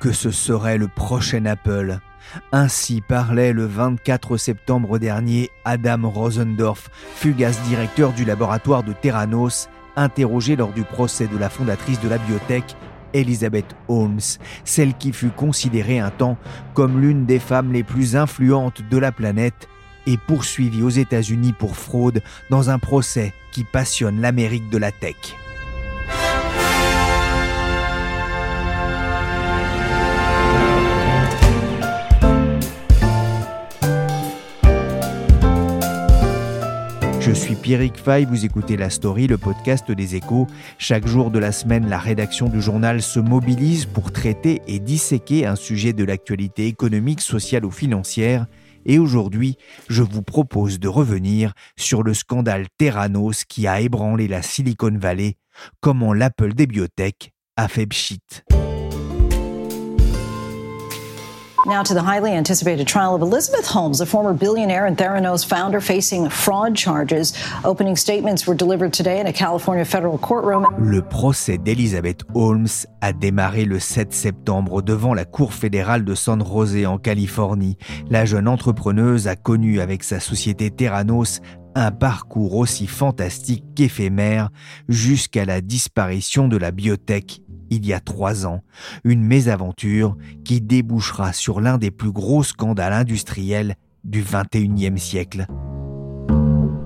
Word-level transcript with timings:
Que 0.00 0.12
ce 0.12 0.30
serait 0.30 0.78
le 0.78 0.88
prochain 0.88 1.44
Apple. 1.44 1.98
Ainsi 2.52 3.02
parlait 3.06 3.52
le 3.52 3.66
24 3.66 4.38
septembre 4.38 4.98
dernier 4.98 5.50
Adam 5.66 6.08
Rosendorf, 6.08 6.88
fugace 7.16 7.60
directeur 7.64 8.12
du 8.12 8.24
laboratoire 8.24 8.82
de 8.82 8.94
Theranos, 8.94 9.68
interrogé 9.96 10.56
lors 10.56 10.72
du 10.72 10.84
procès 10.84 11.26
de 11.26 11.36
la 11.36 11.50
fondatrice 11.50 12.00
de 12.00 12.08
la 12.08 12.16
biotech, 12.16 12.76
Elizabeth 13.12 13.76
Holmes, 13.88 14.20
celle 14.64 14.94
qui 14.94 15.12
fut 15.12 15.30
considérée 15.30 15.98
un 15.98 16.10
temps 16.10 16.38
comme 16.72 16.98
l'une 16.98 17.26
des 17.26 17.40
femmes 17.40 17.72
les 17.72 17.82
plus 17.82 18.16
influentes 18.16 18.80
de 18.90 18.96
la 18.96 19.12
planète 19.12 19.68
et 20.06 20.16
poursuivie 20.16 20.82
aux 20.82 20.88
États-Unis 20.88 21.52
pour 21.52 21.76
fraude 21.76 22.22
dans 22.48 22.70
un 22.70 22.78
procès 22.78 23.34
qui 23.52 23.64
passionne 23.64 24.22
l'Amérique 24.22 24.70
de 24.70 24.78
la 24.78 24.92
tech. 24.92 25.39
Je 37.20 37.32
suis 37.32 37.54
Pierrick 37.54 37.98
Fay, 37.98 38.24
vous 38.24 38.46
écoutez 38.46 38.78
La 38.78 38.88
Story, 38.88 39.26
le 39.26 39.36
podcast 39.36 39.90
des 39.90 40.16
échos. 40.16 40.46
Chaque 40.78 41.06
jour 41.06 41.30
de 41.30 41.38
la 41.38 41.52
semaine, 41.52 41.86
la 41.86 41.98
rédaction 41.98 42.48
du 42.48 42.62
journal 42.62 43.02
se 43.02 43.20
mobilise 43.20 43.84
pour 43.84 44.10
traiter 44.10 44.62
et 44.66 44.78
disséquer 44.78 45.44
un 45.44 45.54
sujet 45.54 45.92
de 45.92 46.02
l'actualité 46.02 46.66
économique, 46.66 47.20
sociale 47.20 47.66
ou 47.66 47.70
financière. 47.70 48.46
Et 48.86 48.98
aujourd'hui, 48.98 49.56
je 49.90 50.02
vous 50.02 50.22
propose 50.22 50.80
de 50.80 50.88
revenir 50.88 51.52
sur 51.76 52.02
le 52.02 52.14
scandale 52.14 52.68
Terranos 52.78 53.44
qui 53.44 53.66
a 53.66 53.82
ébranlé 53.82 54.26
la 54.26 54.40
Silicon 54.40 54.96
Valley, 54.98 55.34
comment 55.80 56.14
l'Apple 56.14 56.54
des 56.54 56.66
biotech 56.66 57.32
a 57.58 57.68
fait 57.68 57.86
pchit. 57.86 58.22
Now 61.70 61.84
to 61.84 61.94
the 61.94 62.02
highly 62.02 62.32
anticipated 62.32 62.88
trial 62.88 63.14
of 63.14 63.22
Elizabeth 63.22 63.64
Holmes, 63.64 64.00
a 64.00 64.04
former 64.04 64.32
billionaire 64.32 64.86
and 64.86 64.96
Theranos 64.96 65.46
founder 65.46 65.80
facing 65.80 66.28
fraud 66.28 66.74
charges. 66.74 67.32
Opening 67.62 67.94
statements 67.94 68.44
were 68.44 68.56
delivered 68.56 68.92
today 68.92 69.20
in 69.20 69.28
a 69.28 69.32
California 69.32 69.84
federal 69.84 70.18
courtroom. 70.18 70.66
Le 70.80 71.00
procès 71.00 71.58
d'Elizabeth 71.58 72.24
Holmes 72.34 72.66
a 73.00 73.12
démarré 73.12 73.64
le 73.64 73.78
7 73.78 74.12
septembre 74.12 74.82
devant 74.82 75.14
la 75.14 75.24
Cour 75.24 75.54
fédérale 75.54 76.04
de 76.04 76.16
San 76.16 76.44
José 76.44 76.86
en 76.86 76.98
Californie. 76.98 77.78
La 78.10 78.24
jeune 78.24 78.48
entrepreneuse 78.48 79.28
a 79.28 79.36
connu 79.36 79.80
avec 79.80 80.02
sa 80.02 80.18
société 80.18 80.72
Theranos 80.72 81.40
un 81.74 81.90
parcours 81.90 82.56
aussi 82.56 82.86
fantastique 82.86 83.64
qu'éphémère 83.74 84.50
jusqu'à 84.88 85.44
la 85.44 85.60
disparition 85.60 86.48
de 86.48 86.56
la 86.56 86.70
biotech 86.70 87.40
il 87.70 87.86
y 87.86 87.92
a 87.92 88.00
trois 88.00 88.46
ans, 88.46 88.62
une 89.04 89.22
mésaventure 89.22 90.16
qui 90.44 90.60
débouchera 90.60 91.32
sur 91.32 91.60
l'un 91.60 91.78
des 91.78 91.92
plus 91.92 92.12
gros 92.12 92.42
scandales 92.42 92.92
industriels 92.92 93.76
du 94.02 94.22
21e 94.22 94.96
siècle. 94.96 95.46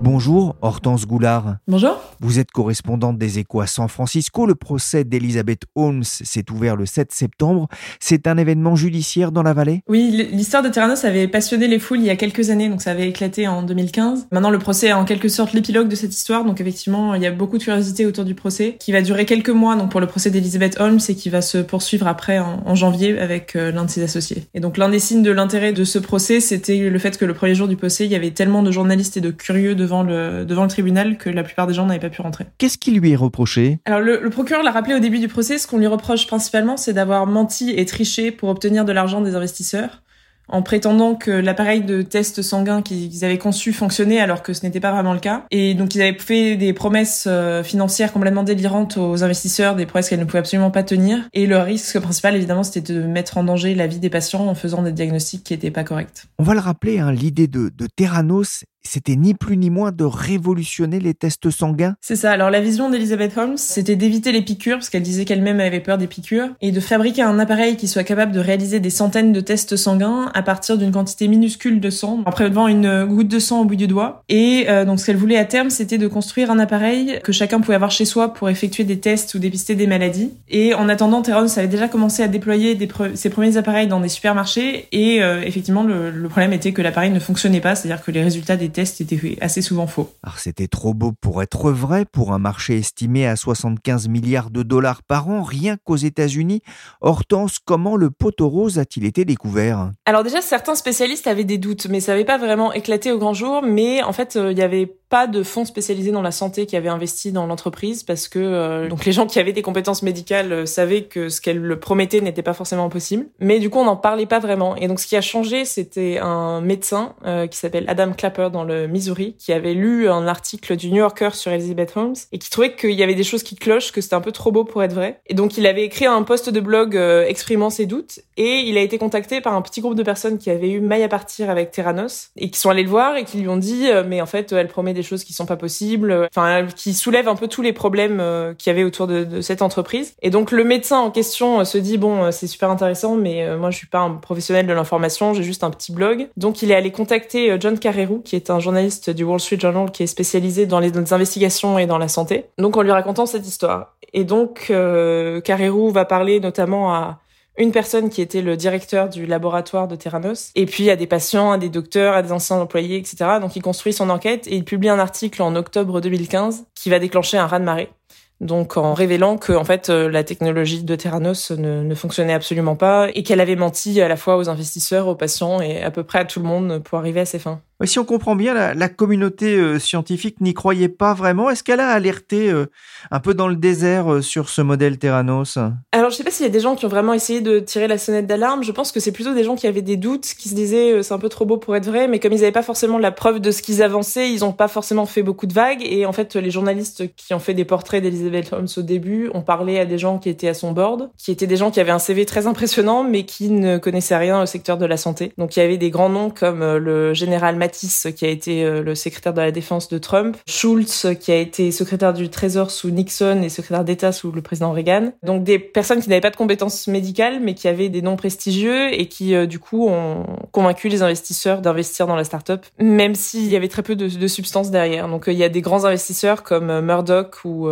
Bonjour, 0.04 0.56
Hortense 0.60 1.06
Goulard. 1.06 1.56
Bonjour. 1.66 1.98
Vous 2.20 2.38
êtes 2.38 2.50
correspondante 2.50 3.16
des 3.16 3.38
Échos 3.38 3.62
à 3.62 3.66
San 3.66 3.88
Francisco. 3.88 4.44
Le 4.44 4.54
procès 4.54 5.02
d'Elizabeth 5.02 5.62
Holmes 5.76 6.04
s'est 6.04 6.44
ouvert 6.50 6.76
le 6.76 6.84
7 6.84 7.10
septembre. 7.10 7.68
C'est 8.00 8.26
un 8.26 8.36
événement 8.36 8.76
judiciaire 8.76 9.32
dans 9.32 9.42
la 9.42 9.54
vallée? 9.54 9.82
Oui, 9.88 10.28
l'histoire 10.30 10.62
de 10.62 10.68
Terranos 10.68 11.06
avait 11.06 11.26
passionné 11.26 11.68
les 11.68 11.78
foules 11.78 12.00
il 12.00 12.04
y 12.04 12.10
a 12.10 12.16
quelques 12.16 12.50
années, 12.50 12.68
donc 12.68 12.82
ça 12.82 12.90
avait 12.90 13.08
éclaté 13.08 13.48
en 13.48 13.62
2015. 13.62 14.28
Maintenant, 14.30 14.50
le 14.50 14.58
procès 14.58 14.88
est 14.88 14.92
en 14.92 15.06
quelque 15.06 15.30
sorte 15.30 15.54
l'épilogue 15.54 15.88
de 15.88 15.96
cette 15.96 16.14
histoire, 16.14 16.44
donc 16.44 16.60
effectivement, 16.60 17.14
il 17.14 17.22
y 17.22 17.26
a 17.26 17.32
beaucoup 17.32 17.56
de 17.56 17.64
curiosité 17.64 18.04
autour 18.04 18.26
du 18.26 18.34
procès, 18.34 18.76
qui 18.78 18.92
va 18.92 19.00
durer 19.00 19.24
quelques 19.24 19.48
mois, 19.48 19.74
donc 19.74 19.90
pour 19.90 20.00
le 20.00 20.06
procès 20.06 20.30
d'Elizabeth 20.30 20.78
Holmes, 20.80 21.00
et 21.08 21.14
qui 21.14 21.30
va 21.30 21.40
se 21.40 21.56
poursuivre 21.56 22.06
après 22.08 22.38
en, 22.38 22.62
en 22.66 22.74
janvier 22.74 23.18
avec 23.18 23.56
euh, 23.56 23.72
l'un 23.72 23.86
de 23.86 23.90
ses 23.90 24.02
associés. 24.02 24.44
Et 24.52 24.60
donc 24.60 24.76
l'un 24.76 24.90
des 24.90 24.98
signes 24.98 25.22
de 25.22 25.30
l'intérêt 25.30 25.72
de 25.72 25.84
ce 25.84 25.98
procès, 25.98 26.40
c'était 26.40 26.90
le 26.90 26.98
fait 26.98 27.16
que 27.16 27.24
le 27.24 27.32
premier 27.32 27.54
jour 27.54 27.68
du 27.68 27.76
procès, 27.76 28.04
il 28.04 28.12
y 28.12 28.16
avait 28.16 28.32
tellement 28.32 28.62
de 28.62 28.70
journalistes 28.70 29.16
et 29.16 29.22
de 29.22 29.30
curieux 29.30 29.74
devant 29.74 29.93
le, 30.02 30.44
devant 30.44 30.64
le 30.64 30.68
tribunal 30.68 31.16
que 31.16 31.30
la 31.30 31.42
plupart 31.42 31.66
des 31.66 31.74
gens 31.74 31.86
n'avaient 31.86 32.00
pas 32.00 32.10
pu 32.10 32.22
rentrer. 32.22 32.46
Qu'est-ce 32.58 32.78
qui 32.78 32.90
lui 32.90 33.12
est 33.12 33.16
reproché? 33.16 33.78
Alors 33.84 34.00
le, 34.00 34.20
le 34.20 34.30
procureur 34.30 34.62
l'a 34.62 34.72
rappelé 34.72 34.94
au 34.94 35.00
début 35.00 35.18
du 35.18 35.28
procès, 35.28 35.58
ce 35.58 35.66
qu'on 35.66 35.78
lui 35.78 35.86
reproche 35.86 36.26
principalement, 36.26 36.76
c'est 36.76 36.92
d'avoir 36.92 37.26
menti 37.26 37.70
et 37.70 37.84
triché 37.84 38.30
pour 38.30 38.48
obtenir 38.48 38.84
de 38.84 38.92
l'argent 38.92 39.20
des 39.20 39.34
investisseurs 39.34 40.00
en 40.48 40.62
prétendant 40.62 41.14
que 41.14 41.30
l'appareil 41.30 41.82
de 41.82 42.02
test 42.02 42.42
sanguin 42.42 42.82
qu'ils 42.82 43.24
avaient 43.24 43.38
conçu 43.38 43.72
fonctionnait 43.72 44.20
alors 44.20 44.42
que 44.42 44.52
ce 44.52 44.64
n'était 44.64 44.80
pas 44.80 44.92
vraiment 44.92 45.14
le 45.14 45.18
cas. 45.18 45.46
Et 45.50 45.74
donc 45.74 45.94
ils 45.94 46.02
avaient 46.02 46.18
fait 46.18 46.56
des 46.56 46.72
promesses 46.72 47.24
euh, 47.26 47.62
financières 47.62 48.12
complètement 48.12 48.42
délirantes 48.42 48.98
aux 48.98 49.24
investisseurs, 49.24 49.74
des 49.74 49.86
promesses 49.86 50.10
qu'elles 50.10 50.20
ne 50.20 50.24
pouvaient 50.24 50.40
absolument 50.40 50.70
pas 50.70 50.82
tenir. 50.82 51.20
Et 51.32 51.46
le 51.46 51.58
risque 51.58 51.98
principal, 51.98 52.36
évidemment, 52.36 52.62
c'était 52.62 52.92
de 52.92 53.00
mettre 53.02 53.38
en 53.38 53.44
danger 53.44 53.74
la 53.74 53.86
vie 53.86 54.00
des 54.00 54.10
patients 54.10 54.46
en 54.46 54.54
faisant 54.54 54.82
des 54.82 54.92
diagnostics 54.92 55.44
qui 55.44 55.54
n'étaient 55.54 55.70
pas 55.70 55.84
corrects. 55.84 56.24
On 56.38 56.44
va 56.44 56.52
le 56.52 56.60
rappeler, 56.60 56.98
hein, 56.98 57.10
l'idée 57.10 57.46
de, 57.46 57.70
de 57.74 57.86
Terranos, 57.96 58.64
c'était 58.84 59.16
ni 59.16 59.34
plus 59.34 59.56
ni 59.56 59.70
moins 59.70 59.92
de 59.92 60.04
révolutionner 60.04 61.00
les 61.00 61.14
tests 61.14 61.50
sanguins. 61.50 61.94
C'est 62.00 62.16
ça. 62.16 62.32
Alors 62.32 62.50
la 62.50 62.60
vision 62.60 62.90
d'Elizabeth 62.90 63.36
Holmes, 63.36 63.56
c'était 63.56 63.96
d'éviter 63.96 64.32
les 64.32 64.42
piqûres, 64.42 64.76
parce 64.76 64.90
qu'elle 64.90 65.02
disait 65.02 65.24
qu'elle-même 65.24 65.60
avait 65.60 65.80
peur 65.80 65.98
des 65.98 66.06
piqûres, 66.06 66.48
et 66.60 66.72
de 66.72 66.80
fabriquer 66.80 67.22
un 67.22 67.38
appareil 67.38 67.76
qui 67.76 67.88
soit 67.88 68.04
capable 68.04 68.32
de 68.32 68.40
réaliser 68.40 68.80
des 68.80 68.90
centaines 68.90 69.32
de 69.32 69.40
tests 69.40 69.76
sanguins 69.76 70.30
à 70.34 70.42
partir 70.42 70.78
d'une 70.78 70.92
quantité 70.92 71.28
minuscule 71.28 71.80
de 71.80 71.90
sang, 71.90 72.22
en 72.26 72.30
prélevant 72.30 72.68
une 72.68 73.04
goutte 73.06 73.28
de 73.28 73.38
sang 73.38 73.62
au 73.62 73.64
bout 73.64 73.76
du 73.76 73.86
doigt. 73.86 74.22
Et 74.28 74.66
euh, 74.68 74.84
donc 74.84 75.00
ce 75.00 75.06
qu'elle 75.06 75.16
voulait 75.16 75.38
à 75.38 75.44
terme, 75.44 75.70
c'était 75.70 75.98
de 75.98 76.06
construire 76.06 76.50
un 76.50 76.58
appareil 76.58 77.18
que 77.24 77.32
chacun 77.32 77.60
pouvait 77.60 77.74
avoir 77.74 77.90
chez 77.90 78.04
soi 78.04 78.32
pour 78.34 78.50
effectuer 78.50 78.84
des 78.84 79.00
tests 79.00 79.34
ou 79.34 79.38
dépister 79.38 79.74
des 79.74 79.86
maladies. 79.86 80.30
Et 80.48 80.74
en 80.74 80.88
attendant, 80.88 81.22
Terranos 81.22 81.56
avait 81.58 81.68
déjà 81.68 81.88
commencé 81.88 82.22
à 82.22 82.28
déployer 82.28 82.78
ses 83.14 83.30
premiers 83.30 83.56
appareils 83.56 83.86
dans 83.86 84.00
des 84.00 84.08
supermarchés, 84.08 84.88
et 84.92 85.22
euh, 85.22 85.42
effectivement, 85.42 85.82
le, 85.82 86.10
le 86.10 86.28
problème 86.28 86.52
était 86.52 86.72
que 86.72 86.82
l'appareil 86.82 87.10
ne 87.10 87.20
fonctionnait 87.20 87.60
pas, 87.60 87.74
c'est-à-dire 87.74 88.04
que 88.04 88.10
les 88.10 88.22
résultats 88.22 88.56
des 88.56 88.68
tests 88.74 89.00
étaient 89.00 89.38
assez 89.40 89.62
souvent 89.62 89.86
faux. 89.86 90.12
Alors 90.22 90.38
c'était 90.38 90.66
trop 90.66 90.92
beau 90.92 91.12
pour 91.12 91.42
être 91.42 91.70
vrai 91.70 92.04
pour 92.04 92.32
un 92.32 92.38
marché 92.38 92.76
estimé 92.76 93.26
à 93.26 93.36
75 93.36 94.08
milliards 94.08 94.50
de 94.50 94.62
dollars 94.62 95.02
par 95.02 95.28
an, 95.28 95.42
rien 95.42 95.78
qu'aux 95.82 95.96
États-Unis. 95.96 96.60
Hortense, 97.00 97.58
comment 97.64 97.96
le 97.96 98.10
poteau 98.10 98.48
rose 98.48 98.78
a-t-il 98.78 99.06
été 99.06 99.24
découvert? 99.24 99.92
Alors 100.04 100.22
déjà, 100.22 100.42
certains 100.42 100.74
spécialistes 100.74 101.26
avaient 101.26 101.44
des 101.44 101.58
doutes, 101.58 101.86
mais 101.88 102.00
ça 102.00 102.12
n'avait 102.12 102.24
pas 102.24 102.38
vraiment 102.38 102.72
éclaté 102.72 103.12
au 103.12 103.18
grand 103.18 103.34
jour. 103.34 103.62
Mais 103.62 104.02
en 104.02 104.12
fait, 104.12 104.36
euh, 104.36 104.52
il 104.52 104.58
y 104.58 104.62
avait 104.62 104.96
pas 105.14 105.28
de 105.28 105.44
fonds 105.44 105.64
spécialisés 105.64 106.10
dans 106.10 106.22
la 106.22 106.32
santé 106.32 106.66
qui 106.66 106.76
avaient 106.76 106.88
investi 106.88 107.30
dans 107.30 107.46
l'entreprise 107.46 108.02
parce 108.02 108.26
que 108.26 108.40
euh, 108.40 108.88
donc 108.88 109.04
les 109.04 109.12
gens 109.12 109.28
qui 109.28 109.38
avaient 109.38 109.52
des 109.52 109.62
compétences 109.62 110.02
médicales 110.02 110.52
euh, 110.52 110.66
savaient 110.66 111.04
que 111.04 111.28
ce 111.28 111.40
qu'elle 111.40 111.78
promettait 111.78 112.20
n'était 112.20 112.42
pas 112.42 112.52
forcément 112.52 112.88
possible. 112.88 113.26
Mais 113.38 113.60
du 113.60 113.70
coup, 113.70 113.78
on 113.78 113.84
n'en 113.84 113.94
parlait 113.94 114.26
pas 114.26 114.40
vraiment. 114.40 114.74
Et 114.74 114.88
donc, 114.88 114.98
ce 114.98 115.06
qui 115.06 115.14
a 115.14 115.20
changé, 115.20 115.66
c'était 115.66 116.18
un 116.20 116.60
médecin 116.60 117.14
euh, 117.24 117.46
qui 117.46 117.56
s'appelle 117.58 117.84
Adam 117.86 118.10
Clapper 118.10 118.48
dans 118.52 118.64
le 118.64 118.88
Missouri 118.88 119.36
qui 119.38 119.52
avait 119.52 119.74
lu 119.74 120.08
un 120.08 120.26
article 120.26 120.74
du 120.74 120.90
New 120.90 120.96
Yorker 120.96 121.30
sur 121.34 121.52
Elizabeth 121.52 121.92
Holmes 121.94 122.16
et 122.32 122.38
qui 122.38 122.50
trouvait 122.50 122.74
qu'il 122.74 122.90
y 122.90 123.04
avait 123.04 123.14
des 123.14 123.22
choses 123.22 123.44
qui 123.44 123.54
clochent, 123.54 123.92
que 123.92 124.00
c'était 124.00 124.16
un 124.16 124.20
peu 124.20 124.32
trop 124.32 124.50
beau 124.50 124.64
pour 124.64 124.82
être 124.82 124.94
vrai. 124.94 125.20
Et 125.28 125.34
donc, 125.34 125.56
il 125.56 125.68
avait 125.68 125.84
écrit 125.84 126.06
un 126.06 126.24
post 126.24 126.50
de 126.50 126.58
blog 126.58 126.96
exprimant 126.96 127.70
ses 127.70 127.86
doutes 127.86 128.18
et 128.36 128.62
il 128.62 128.76
a 128.76 128.80
été 128.80 128.98
contacté 128.98 129.40
par 129.40 129.54
un 129.54 129.62
petit 129.62 129.80
groupe 129.80 129.94
de 129.94 130.02
personnes 130.02 130.38
qui 130.38 130.50
avaient 130.50 130.70
eu 130.70 130.80
maille 130.80 131.04
à 131.04 131.08
partir 131.08 131.50
avec 131.50 131.70
Terranos 131.70 132.30
et 132.36 132.50
qui 132.50 132.58
sont 132.58 132.70
allés 132.70 132.82
le 132.82 132.88
voir 132.88 133.16
et 133.16 133.22
qui 133.22 133.38
lui 133.38 133.48
ont 133.48 133.56
dit 133.56 133.86
mais 134.08 134.20
en 134.20 134.26
fait, 134.26 134.50
elle 134.50 134.66
promet 134.66 134.92
des 134.92 135.03
choses 135.04 135.24
qui 135.24 135.32
sont 135.32 135.46
pas 135.46 135.56
possibles, 135.56 136.28
enfin 136.34 136.66
qui 136.74 136.94
soulève 136.94 137.28
un 137.28 137.36
peu 137.36 137.48
tous 137.48 137.62
les 137.62 137.72
problèmes 137.72 138.22
qu'il 138.58 138.70
y 138.70 138.74
avait 138.74 138.84
autour 138.84 139.06
de, 139.06 139.40
cette 139.40 139.62
entreprise. 139.62 140.14
Et 140.22 140.30
donc 140.30 140.50
le 140.50 140.64
médecin 140.64 140.98
en 140.98 141.10
question 141.10 141.64
se 141.64 141.78
dit 141.78 141.98
bon 141.98 142.30
c'est 142.30 142.46
super 142.46 142.70
intéressant, 142.70 143.14
mais 143.16 143.56
moi 143.56 143.70
je 143.70 143.76
suis 143.76 143.86
pas 143.86 144.00
un 144.00 144.12
professionnel 144.12 144.66
de 144.66 144.72
l'information, 144.72 145.34
j'ai 145.34 145.42
juste 145.42 145.64
un 145.64 145.70
petit 145.70 145.92
blog. 145.92 146.28
Donc 146.36 146.62
il 146.62 146.70
est 146.70 146.74
allé 146.74 146.90
contacter 146.90 147.56
John 147.60 147.78
Carreyrou, 147.78 148.20
qui 148.20 148.36
est 148.36 148.50
un 148.50 148.60
journaliste 148.60 149.10
du 149.10 149.24
Wall 149.24 149.40
Street 149.40 149.60
Journal 149.60 149.90
qui 149.90 150.02
est 150.02 150.06
spécialisé 150.06 150.66
dans 150.66 150.80
les, 150.80 150.90
dans 150.90 151.00
les 151.00 151.12
investigations 151.12 151.78
et 151.78 151.86
dans 151.86 151.98
la 151.98 152.08
santé. 152.08 152.46
Donc 152.58 152.76
en 152.76 152.82
lui 152.82 152.92
racontant 152.92 153.26
cette 153.26 153.46
histoire. 153.46 153.94
Et 154.12 154.24
donc 154.24 154.68
euh, 154.70 155.40
Carreyrou 155.40 155.90
va 155.90 156.04
parler 156.04 156.40
notamment 156.40 156.94
à 156.94 157.18
une 157.56 157.72
personne 157.72 158.10
qui 158.10 158.20
était 158.20 158.42
le 158.42 158.56
directeur 158.56 159.08
du 159.08 159.26
laboratoire 159.26 159.86
de 159.86 159.96
Terranos, 159.96 160.50
et 160.54 160.66
puis 160.66 160.90
à 160.90 160.96
des 160.96 161.06
patients, 161.06 161.52
à 161.52 161.58
des 161.58 161.68
docteurs, 161.68 162.14
à 162.14 162.22
des 162.22 162.32
anciens 162.32 162.56
employés, 162.56 162.96
etc. 162.96 163.38
Donc 163.40 163.56
il 163.56 163.62
construit 163.62 163.92
son 163.92 164.10
enquête 164.10 164.46
et 164.46 164.56
il 164.56 164.64
publie 164.64 164.88
un 164.88 164.98
article 164.98 165.42
en 165.42 165.54
octobre 165.54 166.00
2015 166.00 166.64
qui 166.74 166.90
va 166.90 166.98
déclencher 166.98 167.38
un 167.38 167.46
raz-de-marée. 167.46 167.90
Donc 168.40 168.76
en 168.76 168.94
révélant 168.94 169.38
que 169.38 169.52
en 169.52 169.64
fait 169.64 169.90
euh, 169.90 170.10
la 170.10 170.24
technologie 170.24 170.82
de 170.82 170.96
Terranos 170.96 171.52
ne, 171.52 171.82
ne 171.82 171.94
fonctionnait 171.94 172.32
absolument 172.32 172.74
pas 172.74 173.08
et 173.14 173.22
qu'elle 173.22 173.40
avait 173.40 173.54
menti 173.54 174.00
à 174.00 174.08
la 174.08 174.16
fois 174.16 174.36
aux 174.36 174.48
investisseurs, 174.48 175.06
aux 175.06 175.14
patients 175.14 175.60
et 175.60 175.82
à 175.82 175.90
peu 175.92 176.02
près 176.02 176.18
à 176.18 176.24
tout 176.24 176.40
le 176.40 176.46
monde 176.46 176.82
pour 176.82 176.98
arriver 176.98 177.20
à 177.20 177.24
ses 177.24 177.38
fins. 177.38 177.60
Si 177.82 177.98
on 177.98 178.04
comprend 178.04 178.36
bien, 178.36 178.54
la, 178.72 178.88
communauté 178.88 179.56
euh, 179.56 179.78
scientifique 179.80 180.40
n'y 180.40 180.54
croyait 180.54 180.88
pas 180.88 181.12
vraiment. 181.12 181.50
Est-ce 181.50 181.64
qu'elle 181.64 181.80
a 181.80 181.88
alerté 181.88 182.48
euh, 182.48 182.66
un 183.10 183.18
peu 183.18 183.34
dans 183.34 183.48
le 183.48 183.56
désert 183.56 184.12
euh, 184.12 184.22
sur 184.22 184.48
ce 184.48 184.62
modèle 184.62 184.96
Terranos 184.96 185.58
Alors, 185.90 186.10
je 186.10 186.16
sais 186.16 186.22
pas 186.24 186.30
s'il 186.30 186.46
y 186.46 186.48
a 186.48 186.52
des 186.52 186.60
gens 186.60 186.76
qui 186.76 186.86
ont 186.86 186.88
vraiment 186.88 187.12
essayé 187.12 187.40
de 187.40 187.58
tirer 187.58 187.88
la 187.88 187.98
sonnette 187.98 188.28
d'alarme. 188.28 188.62
Je 188.62 188.70
pense 188.70 188.92
que 188.92 189.00
c'est 189.00 189.10
plutôt 189.10 189.34
des 189.34 189.42
gens 189.42 189.56
qui 189.56 189.66
avaient 189.66 189.82
des 189.82 189.96
doutes, 189.96 190.34
qui 190.38 190.48
se 190.48 190.54
disaient 190.54 191.02
c'est 191.02 191.12
un 191.12 191.18
peu 191.18 191.28
trop 191.28 191.46
beau 191.46 191.56
pour 191.56 191.74
être 191.74 191.86
vrai, 191.86 192.06
mais 192.06 192.20
comme 192.20 192.32
ils 192.32 192.40
n'avaient 192.40 192.52
pas 192.52 192.62
forcément 192.62 192.96
la 192.96 193.10
preuve 193.10 193.40
de 193.40 193.50
ce 193.50 193.60
qu'ils 193.60 193.82
avançaient, 193.82 194.30
ils 194.30 194.40
n'ont 194.40 194.52
pas 194.52 194.68
forcément 194.68 195.04
fait 195.04 195.22
beaucoup 195.22 195.46
de 195.46 195.52
vagues. 195.52 195.82
Et 195.84 196.06
en 196.06 196.12
fait, 196.12 196.36
les 196.36 196.52
journalistes 196.52 197.14
qui 197.16 197.34
ont 197.34 197.40
fait 197.40 197.54
des 197.54 197.64
portraits 197.64 198.02
d'Elizabeth 198.02 198.52
Holmes 198.52 198.68
au 198.76 198.82
début 198.82 199.30
ont 199.34 199.42
parlé 199.42 199.80
à 199.80 199.84
des 199.84 199.98
gens 199.98 200.18
qui 200.18 200.28
étaient 200.28 200.48
à 200.48 200.54
son 200.54 200.70
board, 200.70 201.10
qui 201.18 201.32
étaient 201.32 201.48
des 201.48 201.56
gens 201.56 201.72
qui 201.72 201.80
avaient 201.80 201.90
un 201.90 201.98
CV 201.98 202.24
très 202.24 202.46
impressionnant, 202.46 203.02
mais 203.02 203.24
qui 203.24 203.50
ne 203.50 203.78
connaissaient 203.78 204.16
rien 204.16 204.40
au 204.40 204.46
secteur 204.46 204.78
de 204.78 204.86
la 204.86 204.96
santé. 204.96 205.32
Donc, 205.38 205.56
il 205.56 205.60
y 205.60 205.62
avait 205.62 205.76
des 205.76 205.90
grands 205.90 206.08
noms 206.08 206.30
comme 206.30 206.60
le 206.60 207.14
général 207.14 207.56
Matisse, 207.64 208.08
qui 208.14 208.26
a 208.26 208.28
été 208.28 208.62
euh, 208.62 208.82
le 208.82 208.94
secrétaire 208.94 209.32
de 209.32 209.40
la 209.40 209.50
défense 209.50 209.88
de 209.88 209.96
Trump, 209.96 210.36
Schultz, 210.46 211.06
qui 211.18 211.32
a 211.32 211.36
été 211.36 211.72
secrétaire 211.72 212.12
du 212.12 212.28
Trésor 212.28 212.70
sous 212.70 212.90
Nixon 212.90 213.40
et 213.42 213.48
secrétaire 213.48 213.84
d'État 213.84 214.12
sous 214.12 214.32
le 214.32 214.42
président 214.42 214.72
Reagan. 214.72 215.12
Donc 215.22 215.44
des 215.44 215.58
personnes 215.58 216.02
qui 216.02 216.10
n'avaient 216.10 216.20
pas 216.20 216.30
de 216.30 216.36
compétences 216.36 216.86
médicales, 216.88 217.40
mais 217.40 217.54
qui 217.54 217.66
avaient 217.66 217.88
des 217.88 218.02
noms 218.02 218.16
prestigieux 218.16 218.92
et 218.92 219.08
qui, 219.08 219.34
euh, 219.34 219.46
du 219.46 219.58
coup, 219.58 219.88
ont 219.88 220.26
convaincu 220.52 220.88
les 220.88 221.02
investisseurs 221.02 221.62
d'investir 221.62 222.06
dans 222.06 222.16
la 222.16 222.24
start-up, 222.24 222.66
même 222.78 223.14
s'il 223.14 223.46
y 223.46 223.56
avait 223.56 223.68
très 223.68 223.82
peu 223.82 223.96
de, 223.96 224.08
de 224.08 224.26
substance 224.26 224.70
derrière. 224.70 225.08
Donc 225.08 225.26
euh, 225.26 225.32
il 225.32 225.38
y 225.38 225.44
a 225.44 225.48
des 225.48 225.62
grands 225.62 225.86
investisseurs 225.86 226.42
comme 226.42 226.80
Murdoch 226.80 227.44
ou, 227.46 227.68